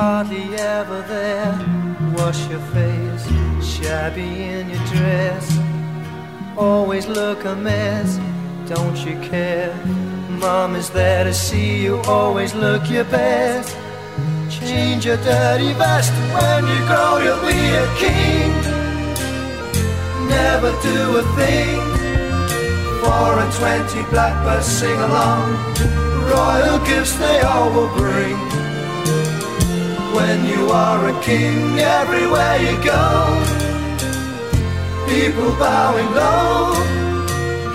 Hardly 0.00 0.46
ever 0.56 1.02
there. 1.14 1.52
Wash 2.16 2.40
your 2.48 2.64
face, 2.74 3.24
shabby 3.72 4.30
in 4.54 4.70
your 4.72 4.84
dress. 4.94 5.46
Always 6.56 7.06
look 7.06 7.44
a 7.44 7.54
mess, 7.54 8.10
don't 8.66 8.98
you 9.06 9.16
care? 9.32 9.74
Mom 10.44 10.74
is 10.74 10.88
there 10.88 11.24
to 11.24 11.34
see 11.34 11.82
you, 11.84 11.94
always 12.18 12.54
look 12.54 12.82
your 12.88 13.04
best. 13.04 13.76
Change 14.58 15.04
your 15.04 15.18
dirty 15.18 15.72
vest 15.74 16.12
when 16.36 16.62
you 16.72 16.80
grow, 16.88 17.12
you'll 17.24 17.46
be 17.54 17.62
a 17.84 17.86
king. 18.04 18.50
Never 20.38 20.70
do 20.88 20.98
a 21.22 21.24
thing 21.38 21.80
Four 23.02 23.32
and 23.42 23.52
twenty 23.60 24.02
blackbirds 24.10 24.64
sing 24.78 25.00
along 25.08 25.46
Royal 26.32 26.78
gifts 26.86 27.14
they 27.18 27.40
all 27.40 27.68
will 27.74 27.92
bring 27.98 28.69
When 30.14 30.44
you 30.44 30.68
are 30.70 31.08
a 31.08 31.22
king 31.22 31.78
everywhere 31.78 32.56
you 32.66 32.76
go. 32.84 33.06
People 35.08 35.52
bowing 35.58 36.10
low 36.14 37.00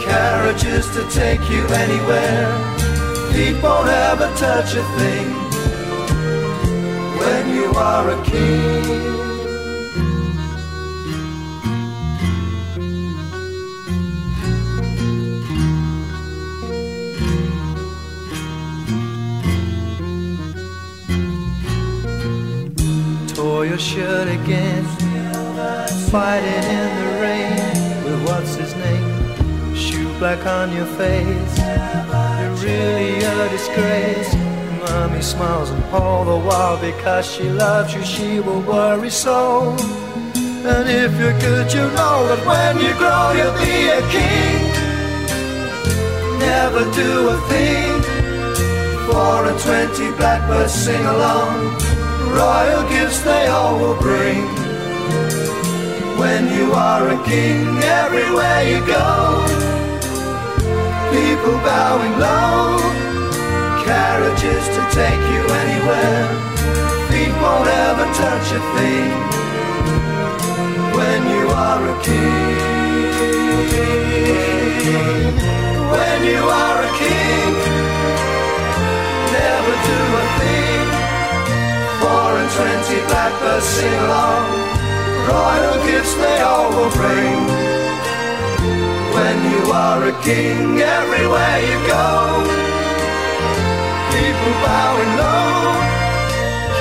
Carriages 0.05 0.85
to 0.95 1.03
take 1.09 1.49
you 1.49 1.65
anywhere. 1.67 2.47
Feet 3.33 3.61
won't 3.63 3.89
ever 3.89 4.27
touch 4.37 4.75
a 4.75 4.83
thing. 4.99 5.27
When 7.19 7.55
you 7.55 7.73
are 7.75 8.09
a 8.11 8.23
king 8.23 9.14
tore 23.55 23.65
your 23.65 23.77
shirt 23.77 24.27
again. 24.27 24.83
Fighting 26.11 26.65
in 26.79 26.89
the 26.99 27.09
rain 27.23 28.03
with 28.03 28.19
what's 28.27 28.55
his 28.55 28.73
name? 28.75 29.07
Shoe 29.73 30.11
black 30.19 30.45
on 30.45 30.75
your 30.75 30.89
face. 30.99 31.55
You're 32.39 32.57
really 32.67 33.23
a 33.23 33.49
disgrace. 33.55 34.31
Mommy 34.83 35.21
smiles 35.21 35.69
and 35.69 35.83
all 35.93 36.25
the 36.25 36.39
while 36.47 36.77
because 36.89 37.25
she 37.33 37.43
loves 37.43 37.93
you, 37.95 38.03
she 38.03 38.39
will 38.41 38.61
worry 38.61 39.09
so. 39.09 39.73
And 40.71 40.85
if 41.03 41.11
you're 41.19 41.39
good, 41.47 41.67
you 41.77 41.85
know 41.97 42.17
that 42.29 42.41
when 42.49 42.73
you 42.85 42.91
grow, 43.01 43.25
you'll 43.37 43.59
be 43.69 43.77
a 43.99 44.01
king. 44.15 44.63
Never 46.51 46.83
do 47.01 47.11
a 47.35 47.37
thing. 47.51 47.95
for 49.07 49.37
a 49.51 49.53
twenty 49.65 50.07
blackbirds 50.17 50.73
sing 50.73 51.05
along 51.05 51.94
royal 52.35 52.83
gifts 52.89 53.21
they 53.21 53.47
all 53.47 53.79
will 53.79 53.99
bring. 53.99 54.43
When 56.19 56.41
you 56.55 56.73
are 56.73 57.07
a 57.09 57.19
king, 57.23 57.63
everywhere 58.03 58.61
you 58.71 58.79
go, 58.85 59.07
people 61.15 61.55
bowing 61.63 62.15
low, 62.19 62.79
carriages 63.87 64.63
to 64.75 64.81
take 64.99 65.23
you 65.33 65.41
anywhere, 65.63 66.23
feet 67.09 67.35
won't 67.43 67.69
ever 67.87 68.07
touch 68.21 68.47
a 68.59 68.61
thing. 68.75 69.11
When 70.97 71.19
you 71.35 71.45
are 71.67 71.83
a 71.93 71.97
king, 72.03 72.55
when 75.93 76.19
you 76.31 76.41
are 76.63 76.79
a 76.89 76.91
king, 77.03 77.51
never 79.35 79.73
do 79.89 79.99
a 80.21 80.25
thing. 80.39 80.84
Four 82.05 82.31
and 82.41 82.49
twenty 82.59 82.99
blackbirds 83.09 83.67
sing 83.75 83.97
along. 84.05 84.45
Royal 85.33 85.77
gifts 85.89 86.13
they 86.23 86.39
all 86.49 86.69
will 86.75 86.93
bring. 87.01 87.39
When 89.15 89.37
you 89.51 89.61
are 89.83 90.01
a 90.13 90.15
king, 90.29 90.61
everywhere 90.99 91.57
you 91.69 91.77
go, 91.95 92.09
people 94.15 94.53
bowing 94.65 95.13
low. 95.21 95.53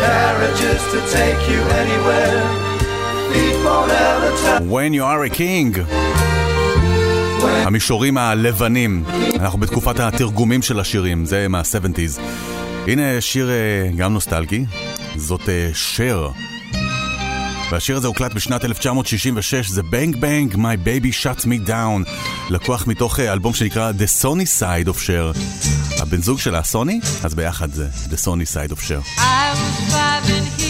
Carriages 0.02 0.82
to 0.92 0.98
take 1.16 1.42
you 1.52 1.60
anywhere. 1.82 2.42
When 4.76 4.92
you 4.92 5.04
are 5.04 5.22
a 5.24 5.30
king. 5.30 5.70
המישורים 7.66 8.18
הלבנים. 8.18 9.04
אנחנו 9.40 9.58
בתקופת 9.58 10.00
התרגומים 10.00 10.62
של 10.62 10.80
השירים, 10.80 11.24
זה 11.24 11.48
מה-70's. 11.48 12.20
הנה 12.86 13.20
שיר 13.20 13.50
אה, 13.50 13.90
גם 13.96 14.12
נוסטלגי, 14.12 14.64
זאת 15.16 15.48
אה, 15.48 15.70
שר. 15.74 16.30
והשיר 17.70 17.96
הזה 17.96 18.06
הוקלט 18.06 18.32
בשנת 18.34 18.64
1966, 18.64 19.68
זה 19.68 19.82
בנג 19.82 20.16
בנג, 20.16 20.54
My 20.54 20.86
Baby 20.86 21.22
Shut 21.22 21.44
Me 21.44 21.68
Down, 21.68 22.10
לקוח 22.50 22.86
מתוך 22.86 23.20
אה, 23.20 23.32
אלבום 23.32 23.54
שנקרא 23.54 23.92
The 23.98 24.22
Sony 24.22 24.60
Side 24.60 24.88
of 24.88 24.96
Cher. 25.06 25.38
הבן 26.02 26.22
זוג 26.22 26.38
שלה 26.38 26.62
סוני? 26.62 27.00
אז 27.24 27.34
ביחד 27.34 27.72
זה 27.72 27.88
The 28.10 28.26
Sony 28.26 28.54
Side 28.54 28.72
of 28.72 28.80
Cher. 28.80 29.18
I 29.18 29.54
was 29.54 30.63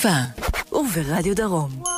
חיפה 0.00 0.18
וברדיו 0.72 1.36
דרום. 1.36 1.89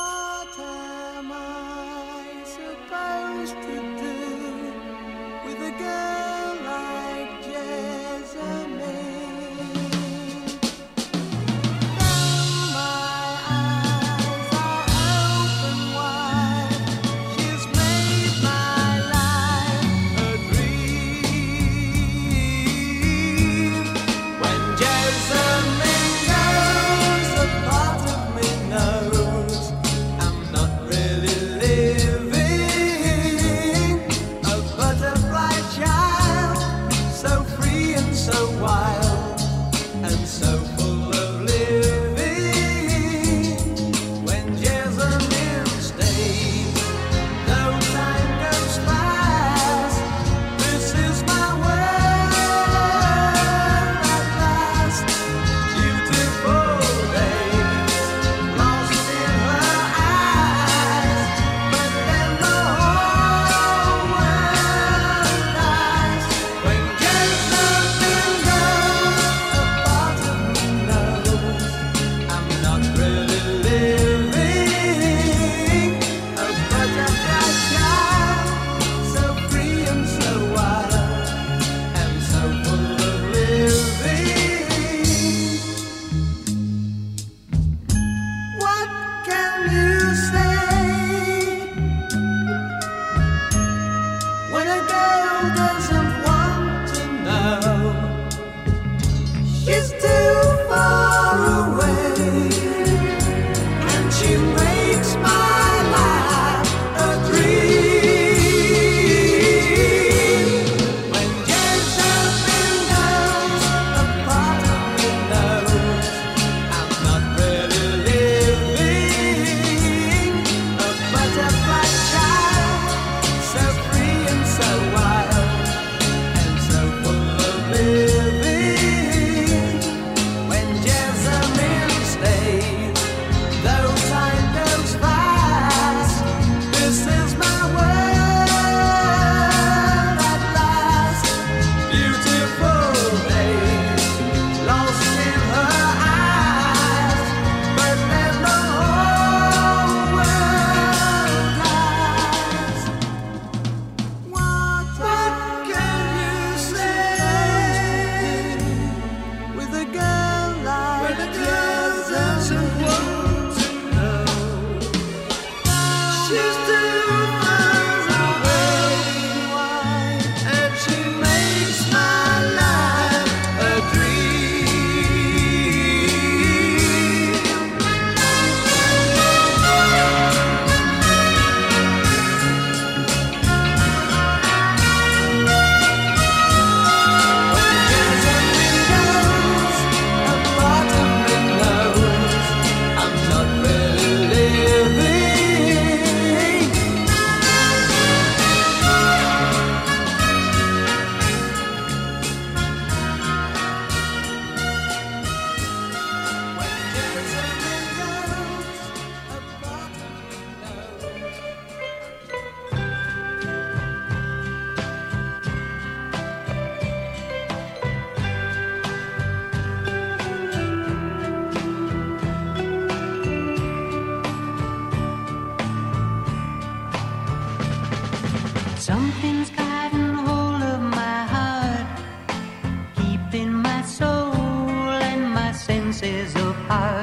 Senses 235.93 236.35
apart. 236.35 237.02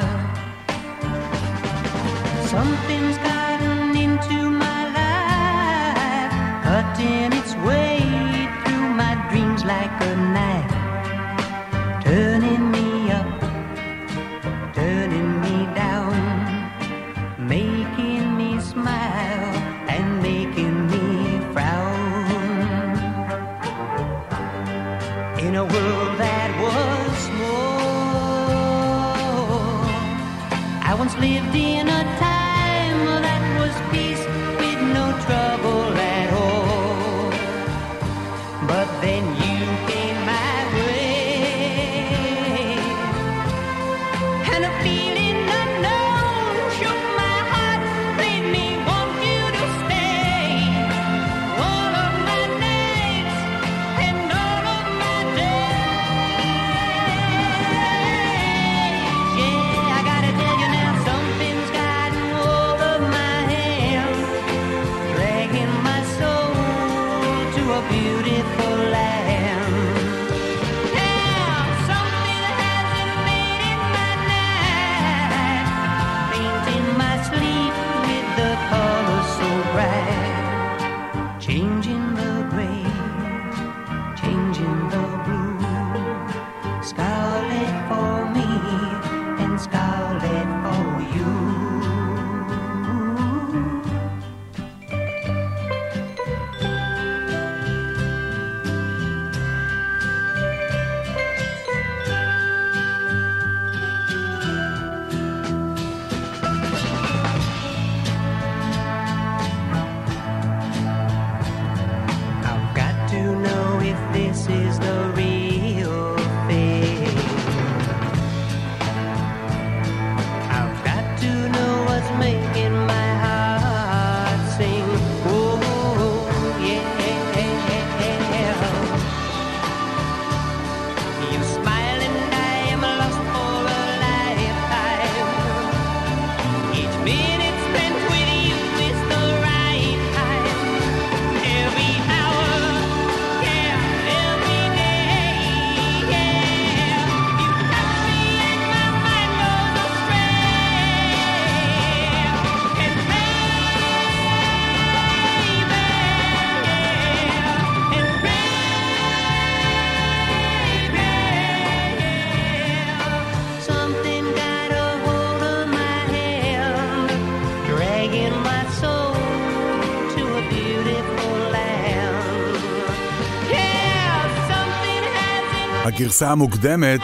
הגרסה 176.21 176.33
המוקדמת 176.33 177.01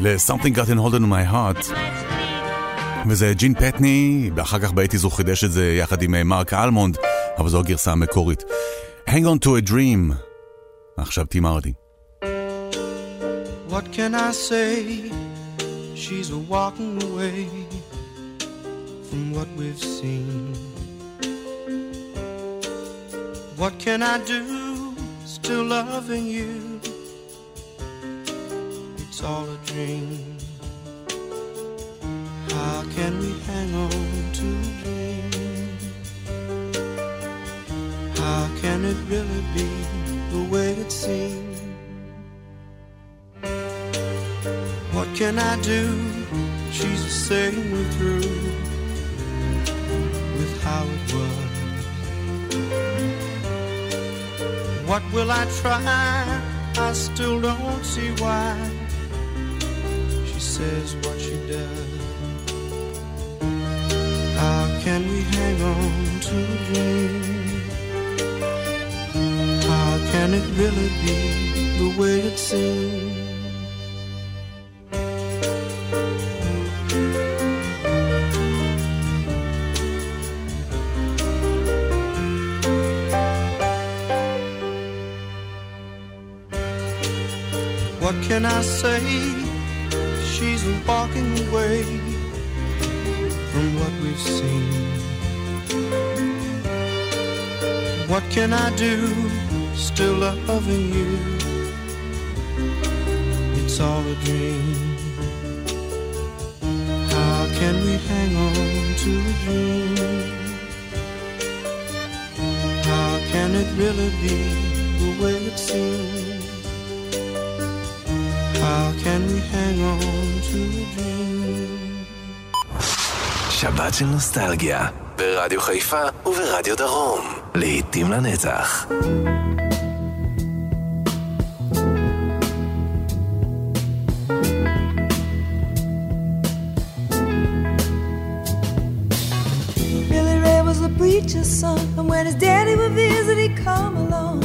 ל-Something 0.00 0.56
Got 0.56 0.68
in 0.68 0.78
Hold 0.78 0.94
on 0.94 1.06
My 1.08 1.32
Heart. 1.32 1.72
וזה 3.08 3.32
ג'ין 3.34 3.54
פטני, 3.54 4.30
ואחר 4.34 4.58
כך 4.58 4.72
באייטיז 4.72 5.04
הוא 5.04 5.12
חידש 5.12 5.44
את 5.44 5.52
זה 5.52 5.74
יחד 5.74 6.02
עם 6.02 6.14
אה, 6.14 6.24
מרק 6.24 6.52
אלמונד, 6.52 6.96
אבל 7.38 7.48
זו 7.48 7.58
הגרסה 7.60 7.92
המקורית. 7.92 8.42
Hang 9.08 9.24
on 9.24 9.44
to 9.44 9.48
a 9.48 9.70
dream. 9.70 10.12
עכשיו 10.96 11.26
ארדי. 11.44 11.72
What 13.70 13.92
can 13.92 14.14
I 14.14 14.32
say? 14.32 15.10
She's 15.94 16.30
a 16.30 16.40
walking 16.52 17.02
away 17.08 17.38
from 19.08 19.22
what 19.36 19.48
we've 19.58 19.84
seen. 19.98 20.52
What 23.60 23.74
can 23.84 24.02
I 24.02 24.16
do? 24.34 24.42
Still 25.24 25.64
loving 25.64 26.26
you. 26.38 26.75
It's 29.18 29.24
all 29.24 29.48
a 29.48 29.56
dream. 29.64 30.36
How 32.50 32.84
can 32.94 33.18
we 33.18 33.32
hang 33.48 33.74
on 33.74 33.90
to 34.38 34.46
a 34.60 34.72
dream? 34.82 35.30
How 38.14 38.44
can 38.60 38.84
it 38.84 38.98
really 39.08 39.42
be 39.54 39.68
the 40.32 40.42
way 40.52 40.72
it 40.72 40.92
seems? 40.92 41.58
What 44.92 45.08
can 45.14 45.38
I 45.38 45.58
do? 45.62 45.98
She's 46.70 47.10
saying 47.10 47.72
me 47.72 47.84
through 47.96 48.28
with 50.36 50.62
how 50.62 50.84
it 50.84 51.14
was. 51.14 51.52
What 54.86 55.02
will 55.14 55.30
I 55.30 55.46
try? 55.62 56.42
I 56.76 56.92
still 56.92 57.40
don't 57.40 57.82
see 57.82 58.10
why 58.22 58.75
says 60.56 60.96
what 61.04 61.20
she 61.20 61.36
does. 61.52 61.88
How 64.40 64.62
can 64.84 65.02
we 65.12 65.20
hang 65.36 65.58
on 65.60 66.20
to 66.28 66.36
a 66.54 66.58
dream? 66.68 67.22
How 69.70 69.92
can 70.12 70.28
it 70.32 70.46
really 70.60 70.90
be 71.04 71.18
the 71.80 71.88
way 72.00 72.20
it 72.20 72.38
seems? 72.38 73.26
What 88.00 88.14
can 88.22 88.46
I 88.46 88.62
say? 88.62 89.45
Walking 90.66 91.48
away 91.48 91.84
from 93.52 93.66
what 93.78 93.92
we've 94.02 94.18
seen. 94.18 94.66
What 98.08 98.24
can 98.30 98.52
I 98.52 98.74
do? 98.74 98.96
Still 99.74 100.14
loving 100.48 100.92
you. 100.92 101.18
It's 103.62 103.78
all 103.78 104.00
a 104.00 104.14
dream. 104.24 104.96
How 107.10 107.46
can 107.58 107.74
we 107.84 107.96
hang 108.10 108.36
on 108.36 108.94
to 109.02 109.10
a 109.20 109.34
dream? 109.44 109.96
How 112.82 113.18
can 113.30 113.54
it 113.54 113.68
really 113.78 114.10
be 114.22 114.36
the 114.98 115.10
way 115.22 115.36
it 115.36 115.58
seems? 115.58 116.25
How 118.66 118.92
can 119.04 119.20
we 119.32 119.38
hang 119.54 119.78
on 119.90 120.00
to 120.48 120.58
a 120.82 120.84
dream? 120.94 121.16
שבת 123.50 123.94
של 123.94 124.04
נוסטלגיה, 124.06 124.86
ברדיו 125.16 125.60
חיפה 125.60 126.02
וברדיו 126.26 126.76
דרום, 126.76 127.20
להיטים 127.54 128.10
לנצח. 128.10 128.86
preacher's 140.98 141.60
son. 141.60 141.78
And 141.98 142.08
when 142.08 142.26
his 142.26 142.34
daddy 142.34 142.74
would 142.80 142.92
visit, 142.92 143.36
he'd 143.38 143.56
come 143.56 143.96
along. 143.96 144.42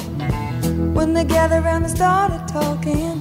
When 0.97 1.13
they 1.13 1.23
gathered 1.23 1.63
around 1.63 1.83
and 1.83 1.91
started 1.91 2.47
talking, 2.47 3.20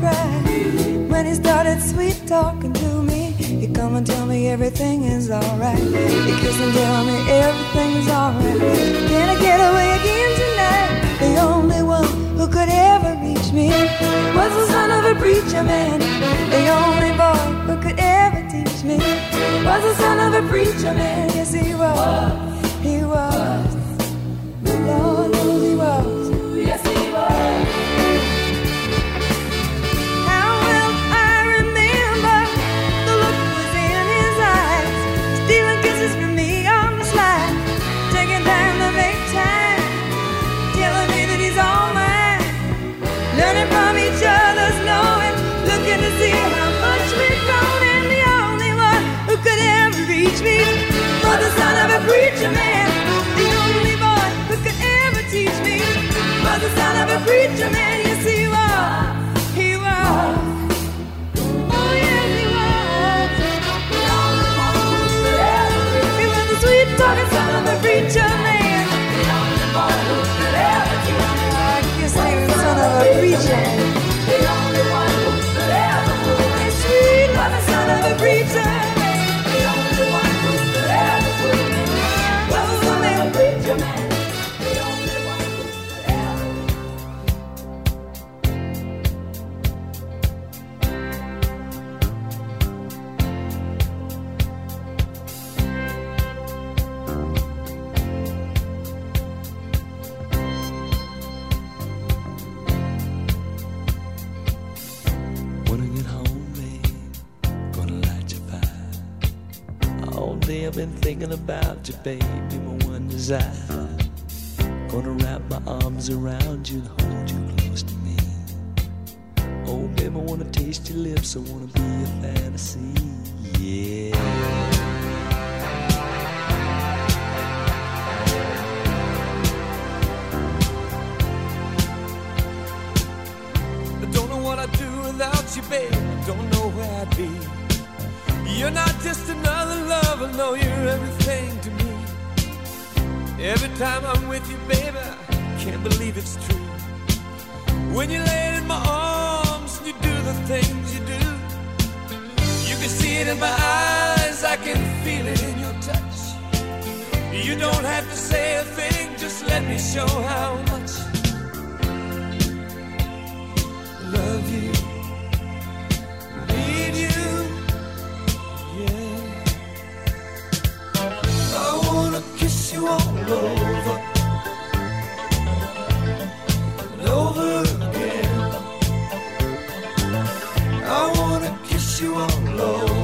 When 0.00 1.26
he 1.26 1.34
started 1.34 1.82
sweet 1.82 2.22
talking 2.26 2.72
to 2.72 3.02
me, 3.02 3.32
he 3.32 3.66
come 3.68 3.96
and 3.96 4.06
tell 4.06 4.24
me 4.24 4.48
everything 4.48 5.04
is 5.04 5.30
alright. 5.30 5.78
He 5.78 6.32
kiss 6.40 6.58
and 6.58 6.72
tell 6.72 7.04
me 7.04 7.30
everything 7.30 7.90
is 7.96 8.08
alright. 8.08 8.58
Can 9.10 9.28
I 9.28 9.38
get 9.40 9.60
away 9.60 9.88
again 10.00 10.30
tonight? 10.40 11.18
The 11.20 11.40
only 11.40 11.82
one 11.82 12.08
who 12.38 12.46
could 12.48 12.70
ever 12.70 13.12
reach 13.22 13.52
me 13.52 13.68
was 13.68 14.52
the 14.54 14.66
son 14.68 14.90
of 14.90 15.04
a 15.04 15.20
preacher 15.20 15.62
man. 15.62 16.00
The 16.48 16.68
only 16.68 17.12
boy 17.20 17.42
who 17.68 17.82
could 17.82 17.98
ever 17.98 18.40
teach 18.48 18.82
me 18.82 18.96
was 19.66 19.82
the 19.82 19.94
son 19.96 20.18
of 20.18 20.44
a 20.44 20.48
preacher 20.48 20.94
man. 20.94 21.28
Yes, 21.34 21.52
he 21.52 21.74
was. 21.74 22.80
He 22.82 23.04
was. 23.04 23.69
Preacher 52.10 52.50
man. 52.50 52.88
The 53.38 53.46
only 53.64 53.94
boy 54.04 54.28
who 54.48 54.56
could 54.64 54.78
ever 55.06 55.22
teach 55.30 55.58
me 55.62 55.78
was 56.44 56.58
the 56.64 56.70
son 56.74 56.94
of 57.02 57.08
a 57.16 57.18
preacher 57.24 57.70
man. 57.70 57.96
Yes, 58.06 58.22
he 58.26 58.40
was. 58.54 59.02
He 59.54 59.70
was. 59.84 60.34
Oh, 61.70 61.92
yes, 62.04 62.28
he 62.38 62.46
was. 62.56 63.30
He 66.18 66.26
was 66.34 66.46
the 66.50 66.56
sweet 66.62 66.88
talking 66.98 67.30
son 67.30 67.50
of 67.58 67.64
a 67.74 67.76
preacher 67.80 68.30
man. 68.46 68.84
I 71.62 71.78
guess 72.00 72.14
he 72.14 72.30
was 72.42 72.58
son 72.60 72.76
of 72.86 72.90
a 72.90 73.06
preacher. 73.20 73.62
He's 73.94 73.99
baby, 112.02 112.24
my 112.64 112.86
one 112.86 113.08
desire. 113.08 113.52
Gonna 114.88 115.10
wrap 115.10 115.42
my 115.50 115.60
arms 115.66 116.08
around 116.08 116.68
you 116.68 116.78
and 116.78 116.88
hold 116.88 117.30
you 117.30 117.54
close 117.56 117.82
to 117.82 117.94
me. 117.96 118.16
Oh, 119.66 119.86
baby, 119.96 120.14
I 120.14 120.18
wanna 120.18 120.44
taste 120.44 120.88
your 120.88 120.98
lips. 120.98 121.36
I 121.36 121.40
wanna 121.40 121.66
be 121.66 121.80
a 121.80 122.06
fantasy. 122.22 122.80
Yeah. 123.58 124.16
I 134.00 134.06
don't 134.12 134.28
know 134.30 134.38
what 134.38 134.58
I'd 134.58 134.72
do 134.72 134.90
without 135.02 135.56
you, 135.56 135.62
babe. 135.68 135.92
I 135.92 136.26
don't 136.26 136.50
know 136.50 136.68
where 136.70 137.02
I'd 137.02 137.16
be. 137.16 137.30
You're 138.58 138.70
not 138.70 138.94
just 139.02 139.28
another 139.28 139.84
lover, 139.86 140.32
no, 140.36 140.54
you're 140.54 140.88
everything 140.88 141.60
to 141.60 141.70
me. 141.70 141.89
Every 143.42 143.70
time 143.78 144.04
I'm 144.04 144.28
with 144.28 144.46
you, 144.50 144.58
baby, 144.68 144.98
I 144.98 145.56
can't 145.58 145.82
believe 145.82 146.18
it's 146.18 146.36
true. 146.46 146.60
When 147.96 148.10
you 148.10 148.18
lay 148.18 148.56
in 148.56 148.66
my 148.66 148.76
arms 148.86 149.78
and 149.78 149.86
you 149.86 149.94
do 149.94 150.14
the 150.22 150.34
things 150.44 150.94
you 150.94 151.00
do, 151.06 151.22
you 152.68 152.76
can 152.76 152.90
see 152.90 153.16
it 153.16 153.28
in 153.28 153.40
my 153.40 153.46
eyes, 153.48 154.44
I 154.44 154.56
can 154.56 154.76
feel 155.02 155.26
it 155.26 155.42
in 155.42 155.58
your 155.58 155.72
touch. 155.80 156.18
You 157.32 157.56
don't 157.56 157.84
have 157.84 158.04
to 158.04 158.16
say 158.16 158.58
a 158.58 158.62
thing, 158.62 159.16
just 159.16 159.46
let 159.46 159.64
me 159.64 159.78
show 159.78 160.06
how 160.06 160.56
much 160.72 160.90
I 163.98 164.10
love 164.12 164.50
you, 164.52 164.70
kiss 172.70 172.78
you 172.78 172.86
all 172.86 173.00
over, 173.32 173.96
and 176.92 177.08
over 177.08 177.62
again. 177.62 178.54
I 180.86 181.12
wanna 181.16 181.58
kiss 181.66 182.00
you 182.00 182.14
all 182.14 182.60
over 182.60 182.99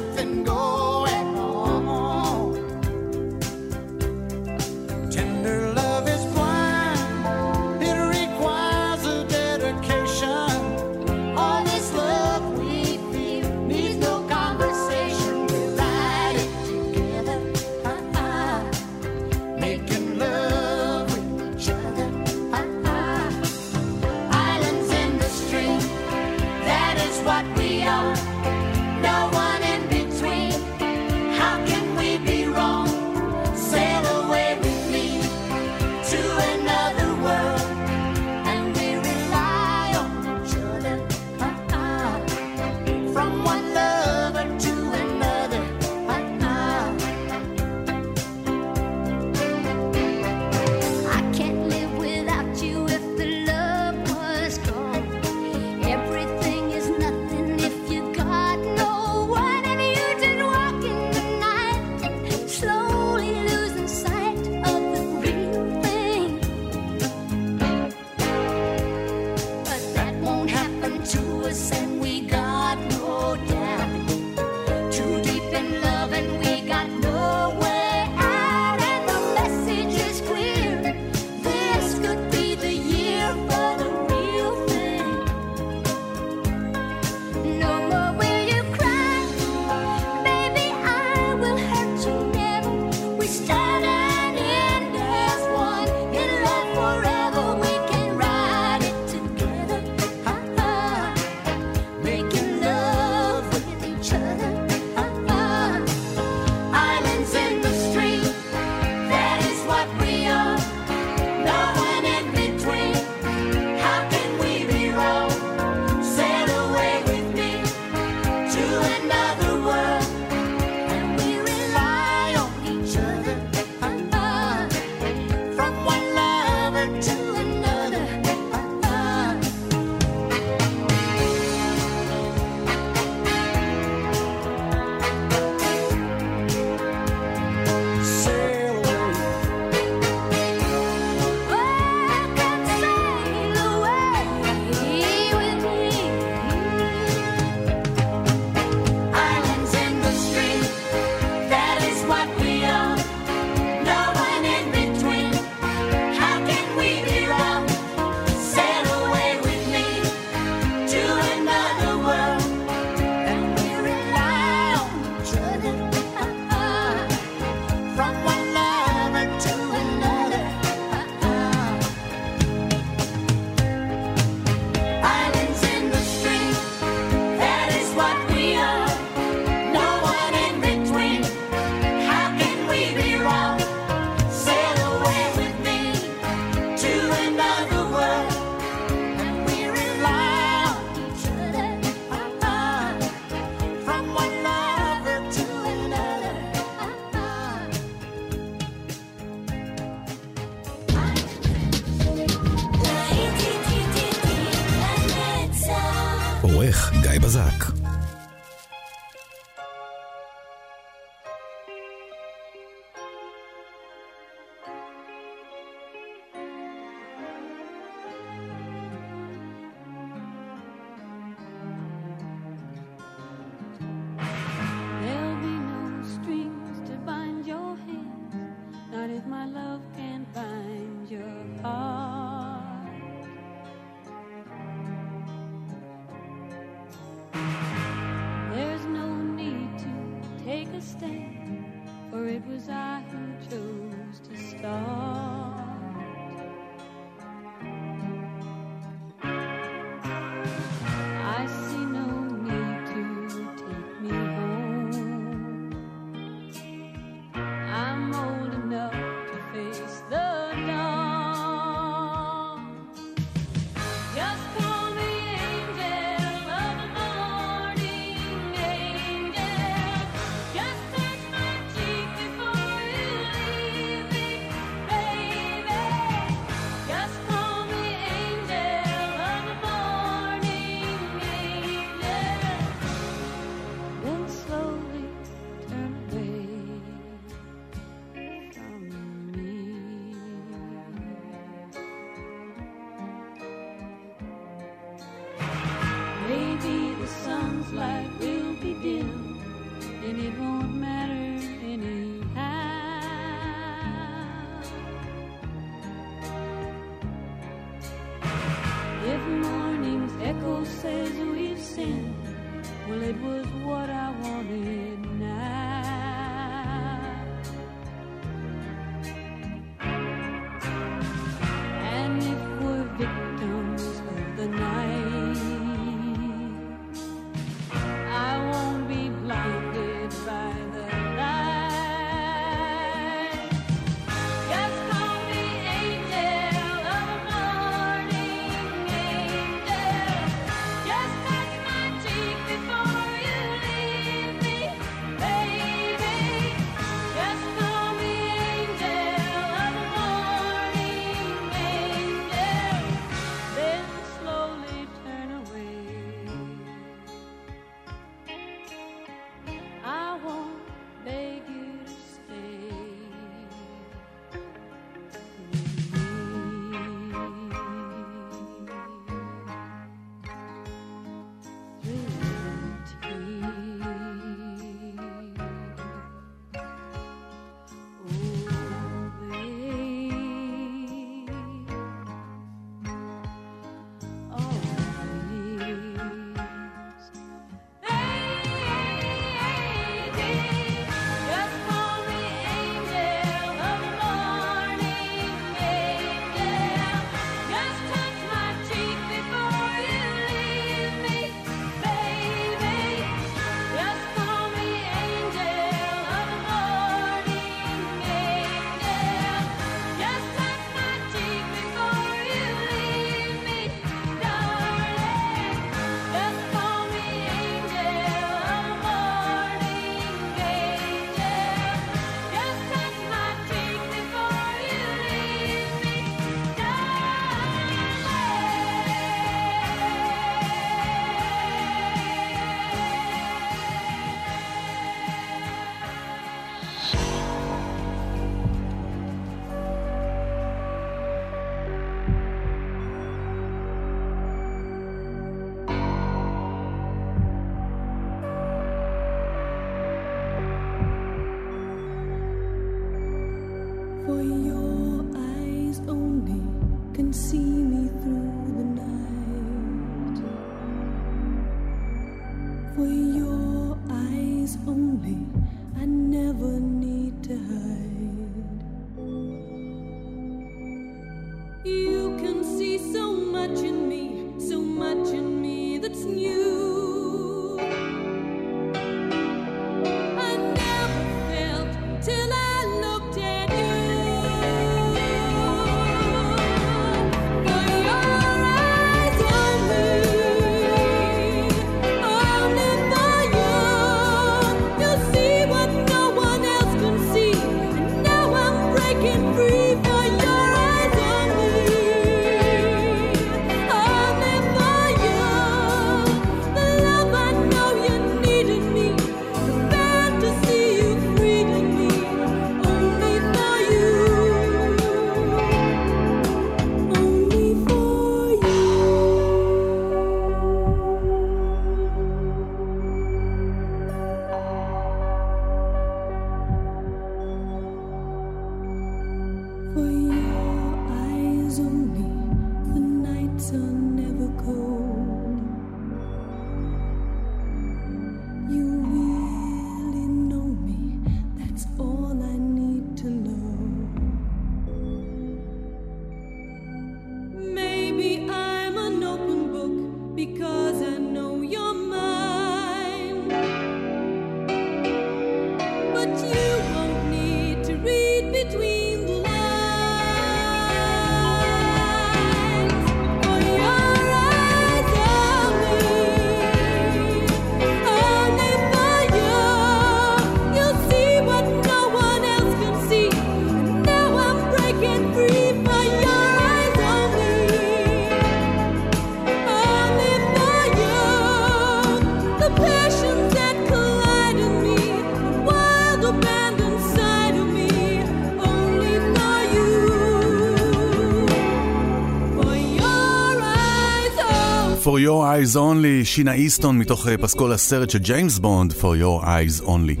Eyes 595.46 595.56
Only, 595.56 596.04
שינה 596.04 596.32
איסטון 596.32 596.78
מתוך 596.78 597.08
אה, 597.08 597.18
פסקול 597.18 597.52
הסרט 597.52 597.90
של 597.90 597.98
ג'יימס 597.98 598.38
בונד, 598.38 598.72
For 598.72 599.02
Your 599.02 599.24
Eyes 599.24 599.66
Only. 599.66 600.00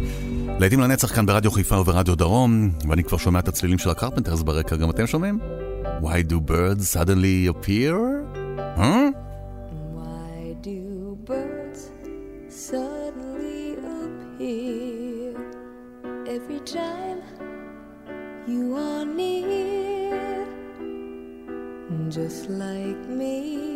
לעתים 0.60 0.80
לנצח 0.80 1.14
כאן 1.14 1.26
ברדיו 1.26 1.50
חיפה 1.50 1.80
וברדיו 1.80 2.14
דרום, 2.14 2.70
ואני 2.88 3.04
כבר 3.04 3.18
שומע 3.18 3.38
את 3.38 3.48
הצלילים 3.48 3.78
של 3.78 3.90
הקרפנטרס 3.90 4.42
ברקע, 4.42 4.76
גם 4.76 4.90
אתם 4.90 5.06
שומעים? 5.06 5.38
Why 6.02 6.32
do 6.32 6.50
birds 6.50 6.96
suddenly 6.96 7.48
appear? 7.50 7.94
Huh? 8.76 9.10
Why 9.96 10.54
do 10.62 11.16
birds 11.30 11.90
suddenly 12.48 13.76
appear 13.94 15.36
every 16.34 16.60
time 16.76 17.20
you 18.48 18.64
are 18.86 19.04
near? 19.20 20.46
Just 22.16 22.42
like 22.64 23.02
me. 23.20 23.75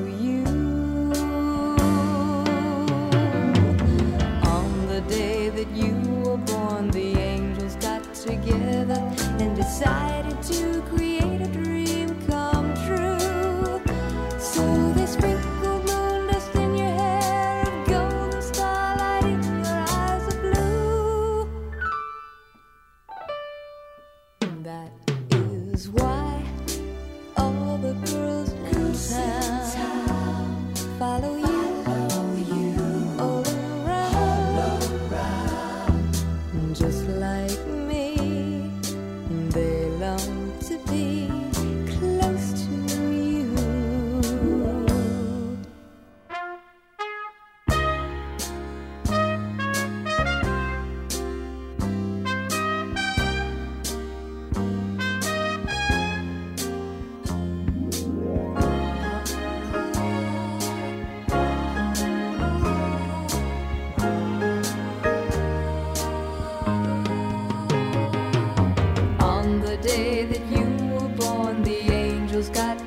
the 69.71 69.77
day 69.87 70.25
that 70.25 70.45
you 70.47 70.65
were 70.93 71.07
born, 71.15 71.63
the 71.63 71.79
angels 71.89 72.49
got 72.49 72.80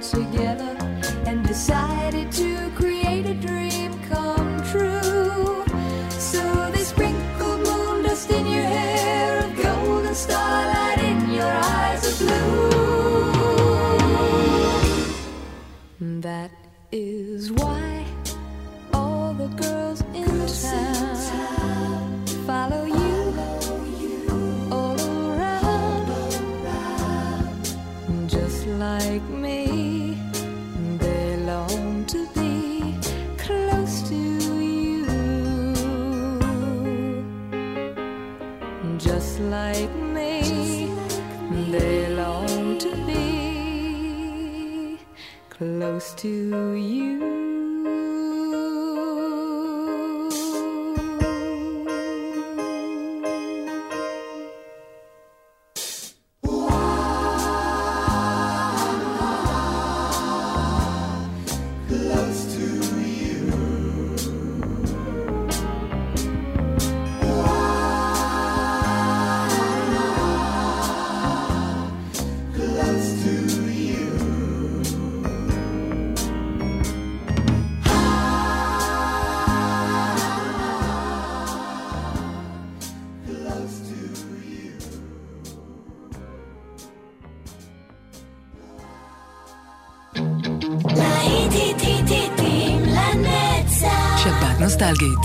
to 46.24 46.72
you. 46.74 47.13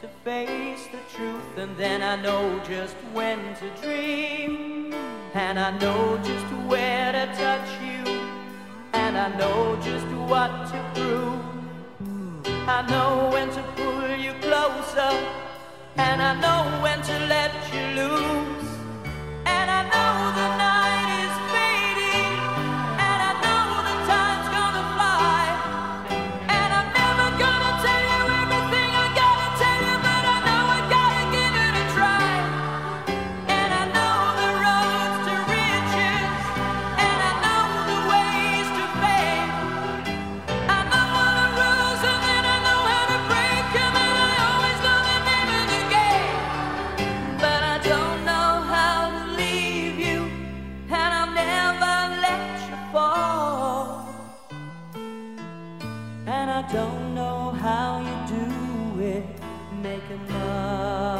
to 0.00 0.08
face 0.24 0.86
the 0.86 1.14
truth, 1.14 1.58
and 1.58 1.76
then 1.76 2.00
I 2.02 2.16
know 2.22 2.58
just 2.66 2.94
when 3.12 3.38
to 3.56 3.70
dream. 3.82 3.89
how 57.60 58.00
you 58.00 58.16
do 58.36 59.02
it. 59.02 59.24
Make 59.82 60.02
a. 60.32 61.19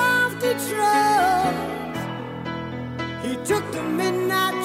South 0.00 0.36
Detroit. 0.44 1.56
He 3.24 3.34
took 3.50 3.64
the 3.76 3.82
midnight 3.82 4.59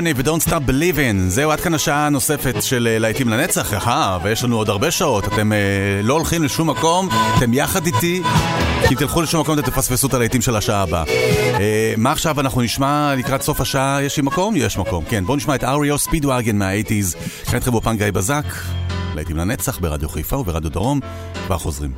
Journey 0.00 0.14
ו-Don't 0.16 0.48
Stop 0.48 0.70
Believing. 0.70 1.28
זהו, 1.28 1.50
עד 1.50 1.60
כאן 1.60 1.74
השעה 1.74 2.06
הנוספת 2.06 2.62
של 2.62 2.88
אה, 2.90 2.98
להיטים 2.98 3.28
לנצח. 3.28 3.74
אהה, 3.74 4.18
ויש 4.22 4.44
לנו 4.44 4.56
עוד 4.56 4.68
הרבה 4.68 4.90
שעות. 4.90 5.24
אתם 5.24 5.52
אה, 5.52 5.58
לא 6.02 6.14
הולכים 6.14 6.42
לשום 6.42 6.70
מקום, 6.70 7.08
אתם 7.38 7.54
יחד 7.54 7.86
איתי. 7.86 8.22
כי 8.88 8.94
אם 8.94 8.98
תלכו 8.98 9.22
לשום 9.22 9.40
מקום 9.40 9.58
אתם 9.58 9.70
תפספסו 9.70 10.06
את 10.06 10.14
הלהיטים 10.14 10.42
של 10.42 10.56
השעה 10.56 10.82
הבאה. 10.82 11.04
אה, 11.60 11.94
מה 11.96 12.12
עכשיו 12.12 12.40
אנחנו 12.40 12.62
נשמע 12.62 13.14
לקראת 13.18 13.42
סוף 13.42 13.60
השעה? 13.60 14.02
יש 14.02 14.16
לי 14.16 14.22
מקום? 14.22 14.54
יש 14.56 14.78
מקום, 14.78 15.04
כן. 15.08 15.24
בואו 15.24 15.36
נשמע 15.36 15.54
את 15.54 15.64
אריו 15.64 15.98
ספידוואגן 15.98 16.56
מה-80's. 16.56 17.16
כאן 17.46 17.54
איתכם 17.54 17.70
באופן 17.70 17.96
גיא 17.96 18.10
בזק. 18.10 18.46
להיטים 19.14 19.36
לנצח 19.36 19.78
ברדיו 19.78 20.08
חיפה 20.08 20.36
וברדיו 20.36 20.70
דרום. 20.70 21.00
כבר 21.46 21.58
חוזרים. 21.58 21.90